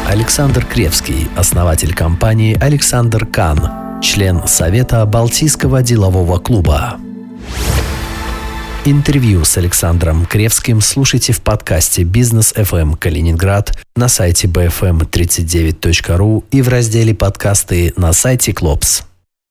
Александр 0.08 0.64
Кревский, 0.64 1.26
основатель 1.36 1.92
компании 1.96 2.56
«Александр 2.60 3.26
Кан», 3.26 4.00
член 4.00 4.46
Совета 4.46 5.04
Балтийского 5.04 5.82
делового 5.82 6.38
клуба. 6.38 6.96
Интервью 8.84 9.44
с 9.44 9.58
Александром 9.58 10.26
Кревским 10.26 10.80
слушайте 10.80 11.32
в 11.32 11.40
подкасте 11.40 12.04
«Бизнес 12.04 12.52
FM 12.52 12.96
Калининград» 12.96 13.76
на 13.96 14.06
сайте 14.06 14.46
bfm39.ru 14.46 16.44
и 16.52 16.62
в 16.62 16.68
разделе 16.68 17.12
«Подкасты» 17.16 17.94
на 17.96 18.12
сайте 18.12 18.52
«Клопс». 18.52 19.02